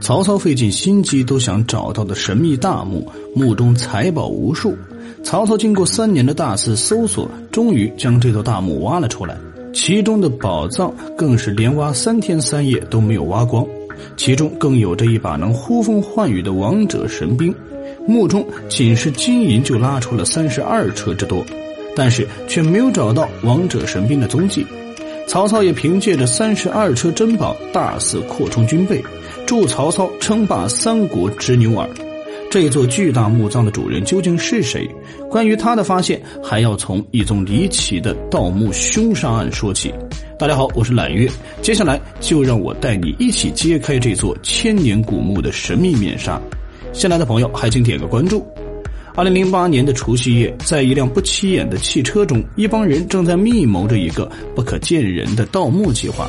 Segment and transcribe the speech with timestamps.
[0.00, 4.76] 曹操费尽心机都想找到的神秘大墓，墓中财宝无数。
[5.24, 9.36] 曹操经过三年的大肆搜索，终于将这座大墓挖了出来。
[9.72, 13.66] 其中的宝藏更是连挖三天三夜都没有挖光，
[14.16, 17.54] 其中更有着一把能呼风唤雨的王者神兵。
[18.06, 21.44] 墓中仅是金银就拉出了三十二车之多，
[21.96, 24.64] 但是却没有找到王者神兵的踪迹。
[25.26, 29.02] 曹操也凭借着三十二车珍宝大肆扩充军备，
[29.46, 31.88] 助曹操称霸三国之牛耳。
[32.50, 34.88] 这座巨大墓葬的主人究竟是谁？
[35.30, 39.94] 关于他的发现，还要从一宗离奇的盗墓凶杀案说起。
[40.36, 41.30] 大家好，我是揽月，
[41.62, 46.40] 接下来就让我带你一起揭开这座千年古墓的神秘面纱。
[46.92, 48.44] 新来的朋友还请点个关注。
[49.14, 56.28] 二零零八年的除夕夜，在一辆不起眼的汽车中，一帮人正在密谋着一个不可见人的盗墓计划。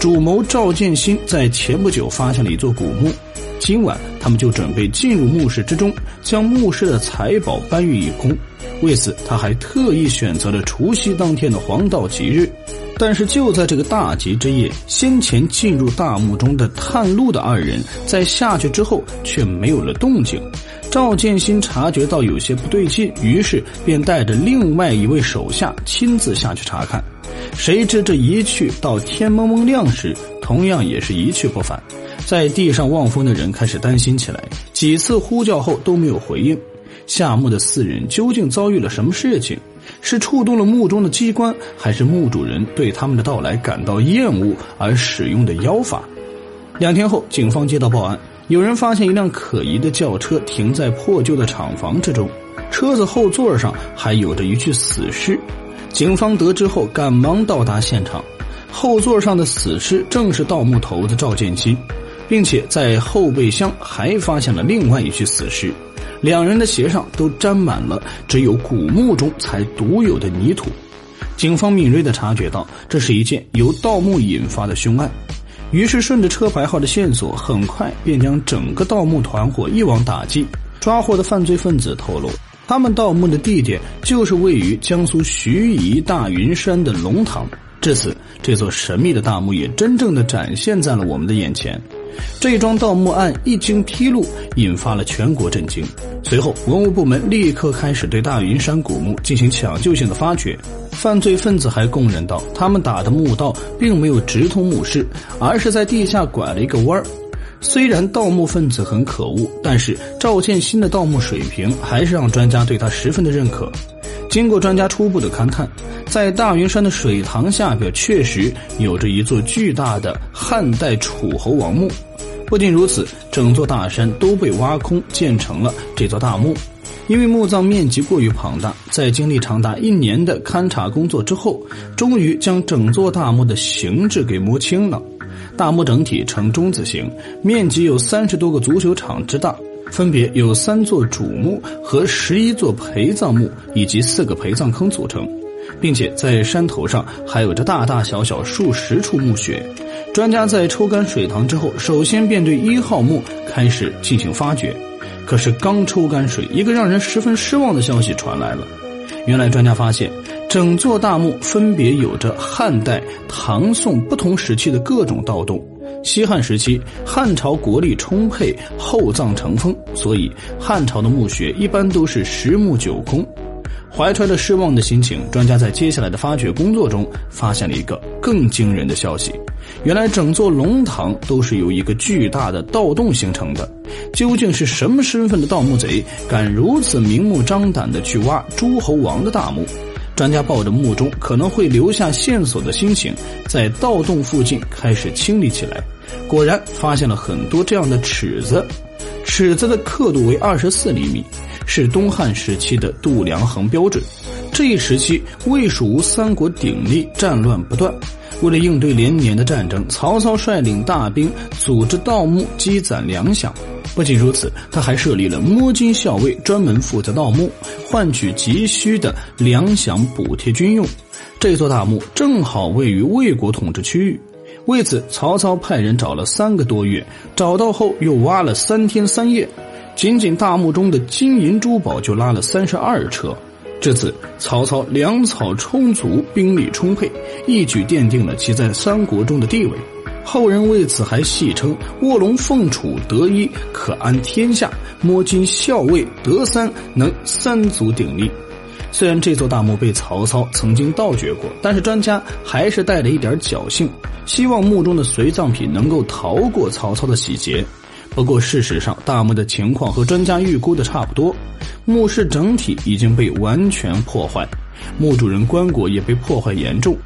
[0.00, 3.12] 主谋赵建新在前不久发现了一座古墓，
[3.58, 5.92] 今晚他们就准备进入墓室之中，
[6.22, 8.34] 将墓室的财宝搬运一空。
[8.82, 12.50] 为此，他还特意选择了除夕当天的黄道吉日。
[12.98, 20.40] 但是就在这个大吉之夜，先前进入大墓中的探路的二人，在下去之后却没有了动静。
[20.90, 27.02] 赵建新察觉到有些不对劲，于是便带着另外一位手下亲自下去查看。
[27.54, 31.80] 谁知这一去到天蒙蒙亮时，同样也是一去不返。
[32.26, 36.58] 在地上望风的人开始担心起来，几次呼叫后都没有回应。
[37.06, 39.58] 下墓的四人究竟遭遇了什么事情？
[40.02, 46.02] 是触动了墓中的机关，还是墓主人对他们的到来感到厌恶而使用的妖法？
[46.78, 48.18] 两天后，警方接到报案。
[48.48, 52.28] 有人发现一辆可疑的轿车停在破旧的厂房之中，
[52.70, 55.38] 车子后座上还有着一具死尸。
[55.90, 58.24] 警方得知后，赶忙到达现场。
[58.70, 61.76] 后座上的死尸正是盗墓头子赵建新，
[62.30, 65.70] 并且在后备箱还发现了另外一具死尸。
[66.22, 70.70] 两人的鞋上都沾满了只有古墓中才独有的泥土。
[71.36, 75.10] 警方敏锐地察觉到，这是一件由盗墓引发的凶案。
[75.72, 80.46] 于是，顺着车牌号的线索，很快便将整个盗墓团伙一网打尽。
[80.78, 82.30] 抓获的犯罪分子透露，
[82.66, 87.46] 他们盗墓的地点就是位于江苏盱眙大云山的龙塘。
[87.80, 91.80] 至此，这座神秘的大墓也真正的展现在了我们的眼前。
[92.38, 94.22] 这桩盗墓案一经披露，
[94.56, 95.82] 引发了全国震惊。
[96.22, 100.58] 随后，文物部门立刻开始对大云山古墓进行抢救性的发掘。
[100.92, 105.06] 犯罪分子还供认道，他们打的墓道并没有直通墓室，
[105.38, 107.06] 而是在地下拐了一个弯儿。
[107.62, 113.70] 虽然盗墓分子很可恶，但是赵建新的盗墓水平还是让专家对他十分的认可。
[114.30, 115.68] 经过专家初步的勘探，
[116.10, 121.88] 在大云山的水塘下边确实有着一座巨大的汉代楚侯王墓。
[122.48, 126.52] 不仅如此，整座大山都被挖空建成了这座大墓。
[127.06, 131.62] 因为墓葬面积过于庞大，在经历长达一年的勘察工作之后，
[131.96, 135.00] 终于将整座大墓的形制给摸清了。
[135.56, 137.08] 大墓整体呈中字形，
[137.40, 139.54] 面积有三十多个足球场之大。
[139.92, 145.28] 分别有三座主墓和十一座陪葬墓以及四个陪葬坑组成，
[145.80, 149.62] 并且在山头上还有着大大小小数十处墓穴。
[150.14, 154.74] 专家在抽干水塘之后，首先便对一号墓开始进行发掘。
[155.26, 158.66] 可是刚抽干水，一个让人十分失望的消息传来了。
[159.26, 160.10] 原来专家发现，
[160.48, 165.62] 整座大墓分别有着汉代、唐宋不同时期的各种盗洞。
[166.02, 173.24] 西汉时期，汉朝国力充沛，厚葬成风，所以汉朝的墓穴一般都是十墓九空。
[173.94, 179.32] 怀揣着失望的心情，专家在接下来的发掘工作中发现了一个更惊人的消息：
[179.84, 183.70] 原来整座龙塘都是由一个巨大的盗洞形成的。
[184.12, 189.66] 究竟是什么身份的盗墓贼，敢如此明目张胆地去挖诸侯王的大墓？
[190.14, 193.14] 专家抱着墓中可能会留下线索的心情，
[193.48, 195.82] 在盗洞附近开始清理起来。
[196.28, 198.64] 果然发现了很多这样的尺子，
[199.24, 201.24] 尺子的刻度为二十四厘米，
[201.72, 204.02] 是东汉时期的度量衡标准。
[204.52, 207.94] 这一时期，魏蜀吴三国鼎立，战乱不断。
[208.42, 211.30] 为了应对连年的战争，曹操率领大兵
[211.60, 213.52] 组织盗墓，积攒粮饷。
[213.94, 217.48] 不仅如此，他还设立了摸金校尉，专门负责盗墓，
[217.88, 220.84] 换取急需的粮饷补贴军用。
[221.38, 224.20] 这座大墓正好位于魏国统治区域，
[224.66, 227.06] 为此，曹操派人找了三个多月，
[227.36, 229.48] 找到后又挖了三天三夜，
[229.94, 233.36] 仅仅大墓中的金银珠宝就拉了三十二车。
[233.80, 237.10] 至此，曹操粮草充足，兵力充沛，
[237.46, 239.72] 一举奠定了其在三国中的地位。
[240.22, 244.70] 后人为此还戏称“卧龙凤雏得一可安天下，
[245.00, 248.30] 摸金校尉得三能三足鼎立”。
[248.92, 253.88] 虽然这座大墓被曹操曾经盗掘过，但是专家还是带着一点侥幸，
[254.26, 257.64] 希望墓中的随葬品能够逃过曹操的洗劫。
[258.14, 261.34] 不过，事实上大墓的情况和专家预估的差不多，
[261.84, 264.46] 墓室整体已经被完全破坏，
[264.98, 266.96] 墓主人棺椁也被破坏严重。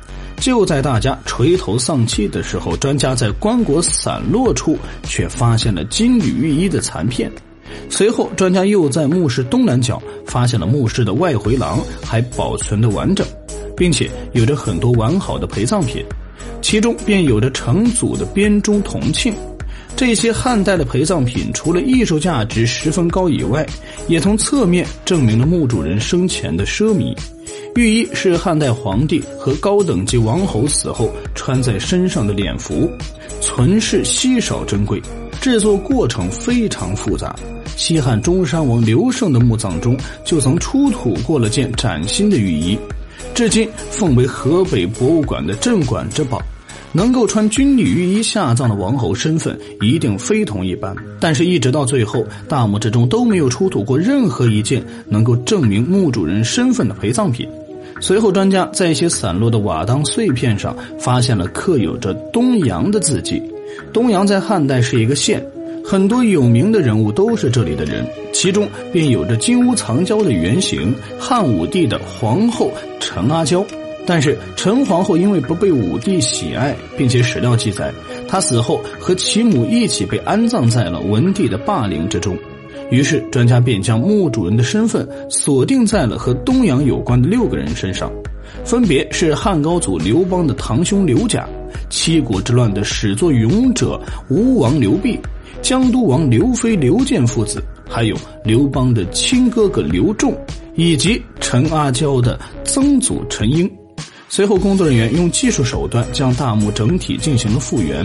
[0.40, 7.30] 就在大家垂头丧气的时候，专家在棺椁散落处却发现了金缕玉衣的残片。
[7.88, 13.24] 随后，专家又在墓室东南角发现了墓室的外回廊还保存的完整，
[13.76, 16.04] 并且有着很多完好的陪葬品，
[16.60, 19.32] 其中便有着成组的编钟铜磬。
[19.96, 23.64] 这些汉代的陪葬品除了艺术价值十分高以外，
[24.08, 27.16] 也从侧面证明了墓主人生前的奢靡。
[27.76, 32.90] 玉衣是汉代皇帝和高等级王侯死后穿在身上的脸服，
[33.40, 35.00] 存世稀少珍贵，
[35.40, 37.34] 制作过程非常复杂。
[37.76, 42.78] 西汉中山王刘胜的墓葬中就曾出土过了件崭新的玉衣，
[43.32, 46.42] 至今奉为河北博物馆的镇馆之宝。
[46.96, 57.48] 能够穿军礼御衣下葬的王侯身份一定非同一般，但是，一直到最后，大墓之中都没有出土过任何一件能够证明墓主人身份的陪葬品。
[58.00, 63.42] 随后，专家在一些散落的瓦当碎片上发现了刻有着东阳的字迹。
[63.92, 65.44] 东阳在汉代是一个县，
[65.84, 72.70] 很多有名的人物都是这里的人，其中便有着金屋藏娇的原型汉武帝的皇后
[73.00, 73.66] 陈阿娇。
[74.06, 77.92] 但是陈皇后因为不被武帝喜爱，并且史料记载，
[78.28, 82.36] 她死后和其母一起被安葬在了文帝的霸陵之中。
[82.90, 88.12] 于是专家便将墓主人的身份锁定在了和东阳有关的六个人身上，
[88.62, 91.48] 分别是汉高祖刘邦的堂兄刘贾、
[91.88, 93.98] 七国之乱的始作俑者
[94.28, 95.18] 吴王刘濞、
[95.62, 98.14] 江都王刘飞、刘建父子，还有
[98.44, 100.36] 刘邦的亲哥哥刘仲，
[100.74, 103.68] 以及陈阿娇的曾祖陈婴。
[104.36, 108.04] 随后，工作人员用技术手段将大墓整体进行了复原，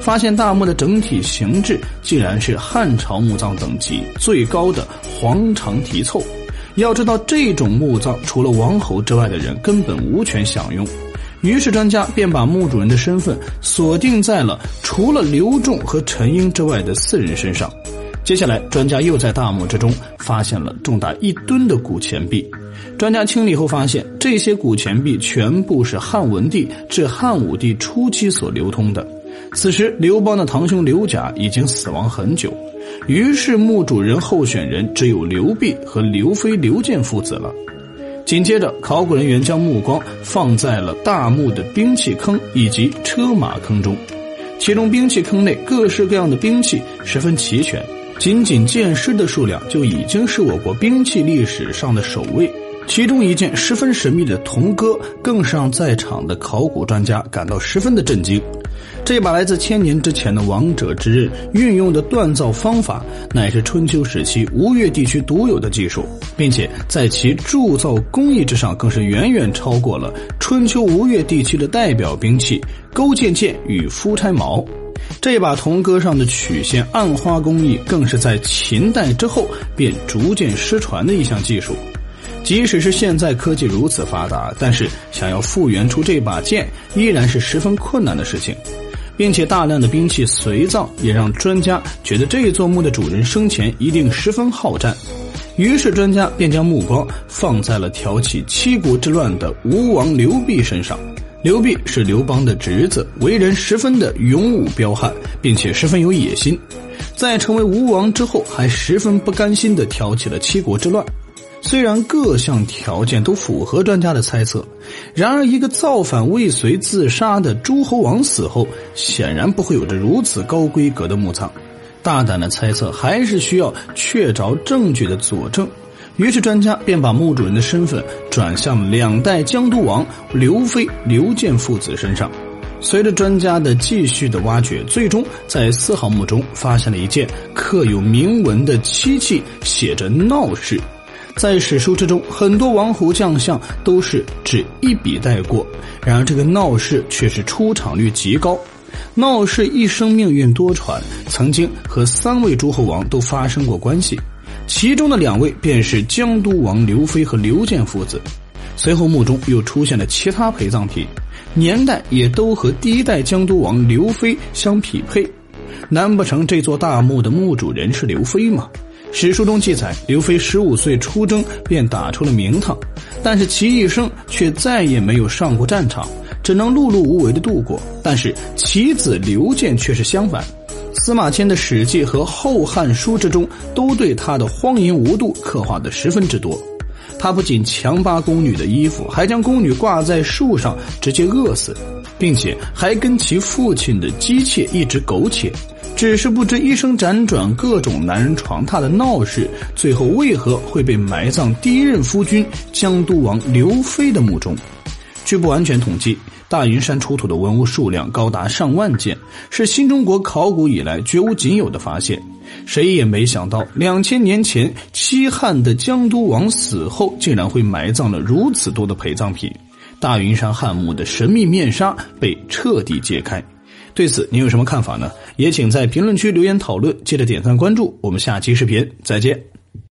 [0.00, 6.20] 发现大墓的整体形制竟然是汉朝墓葬等级最高的皇长题凑。
[6.74, 10.84] 要知道，这种墓葬除了王侯之外的人根本无权享用。
[11.42, 17.72] 于是，专家便把墓主人的身份锁定在了除了刘仲和陈英之外的四人身上。
[18.28, 22.46] 接下来，专家又在大墓之中发现了重达一吨的古钱币。
[22.98, 29.08] 专家清理后发现，这些古钱币全部是汉文帝至汉武帝初期所流通的。
[29.54, 32.52] 此时，刘邦的堂兄刘贾已经死亡很久，
[33.06, 37.50] 于是墓主人候选人只有刘濞和刘飞、刘建父子了。
[38.26, 43.96] 紧接着，考古人员将目光放在了大墓的兵器坑以及车马坑中，
[44.58, 47.82] 其中兵器坑内各式各样的兵器十分齐全。
[48.18, 52.50] 仅仅剑师的数量就已经是我国兵器历史上的首位，
[52.88, 58.42] 其中一件十分神秘的铜戈，更是让在场的考古专家感到十分的震惊。
[59.04, 66.04] 这把来自千年之前的王者之刃，运用的锻造方法乃是春秋时期吴越地区独有的技术，
[66.36, 72.60] 并且在其铸造工艺之上，更是远远超过了春秋吴越地区的代表兵器
[72.92, 74.64] 勾践剑与夫差矛。
[75.20, 81.74] 这把铜戈上的曲线暗花工艺，更是在秦代之后便逐渐失传的一项技术。
[82.44, 88.54] 即使是现在科技如此发达，但是想要复原出这把剑，依然是十分困难的事情。
[89.18, 94.96] 并且大量的兵器随葬，也让专家觉得这一座墓的主人生前一定十分好战。
[95.56, 100.96] 于是专家便将目光放在了挑起七国之乱的吴王刘濞身上。
[101.40, 106.58] 刘濞是刘邦的侄子，为人十分的勇武彪悍，并且十分有野心。
[107.14, 111.04] 在成为吴王之后，还十分不甘心的挑起了七国之乱。
[111.60, 114.64] 虽然各项条件都符合专家的猜测，
[115.14, 118.66] 然而一个造反未遂自杀的诸侯王死后，
[118.96, 121.50] 显然不会有着如此高规格的墓葬。
[122.02, 125.68] 大胆的猜测还是需要确凿证据的佐证。
[126.18, 132.28] 于是，专家便把墓主人的身份转向两代江都王刘飞、刘建父子身上。
[132.80, 140.80] 随着专家的继续的挖掘，最终在四号墓中发现了一件刻有铭文的漆器，写着“闹氏”。
[141.36, 145.64] 在史书之中，很多王侯将相都是只一笔带过，
[146.04, 148.58] 然而这个闹氏却是出场率极高。
[149.14, 154.18] 闹氏一生命运多舛，曾经和三位诸侯王都发生过关系。
[154.68, 158.20] 其中的两位便是江都王刘飞和刘建父子。
[158.76, 161.04] 随后墓中又出现了其他陪葬品，
[161.54, 165.28] 年代也都和第一代江都王刘飞相匹配。
[165.88, 168.68] 难不成这座大墓的墓主人是刘飞吗？
[169.10, 172.76] 史书中记载，刘飞十五岁出征便打出了名堂，
[173.22, 176.06] 但是其一生却再也没有上过战场，
[176.42, 177.80] 只能碌碌无为的度过。
[178.02, 180.44] 但是其子刘建却是相反，
[180.98, 186.60] 司马迁的《史记》和《后汉书》之中都对他的荒淫无度刻画的十分之多。
[187.18, 191.76] 他不仅强扒宫女的衣服，还将宫女挂在树上直接饿死，
[192.18, 195.52] 并且还跟其父亲的姬妾一直苟且。
[195.96, 204.54] 只是不知一生辗转各种男人床榻的闹事，最后为何会被埋葬第一任夫君江都王刘飞的墓中？
[205.24, 206.16] 据不完全统计，
[206.48, 209.16] 大云山出土的文物数量高达上万件，
[209.50, 212.20] 是新中国考古以来绝无仅有的发现。
[212.64, 219.52] 谁也没想到，两千年前西汉的江都王死后，竟然会埋葬了如此多的陪葬品。
[220.00, 223.44] 大云山汉墓的神秘面纱被彻底揭开。
[223.92, 225.10] 对此，您有什么看法呢？
[225.36, 226.96] 也请在评论区留言讨论。
[227.04, 229.57] 记得点赞关注，我们下期视频再见。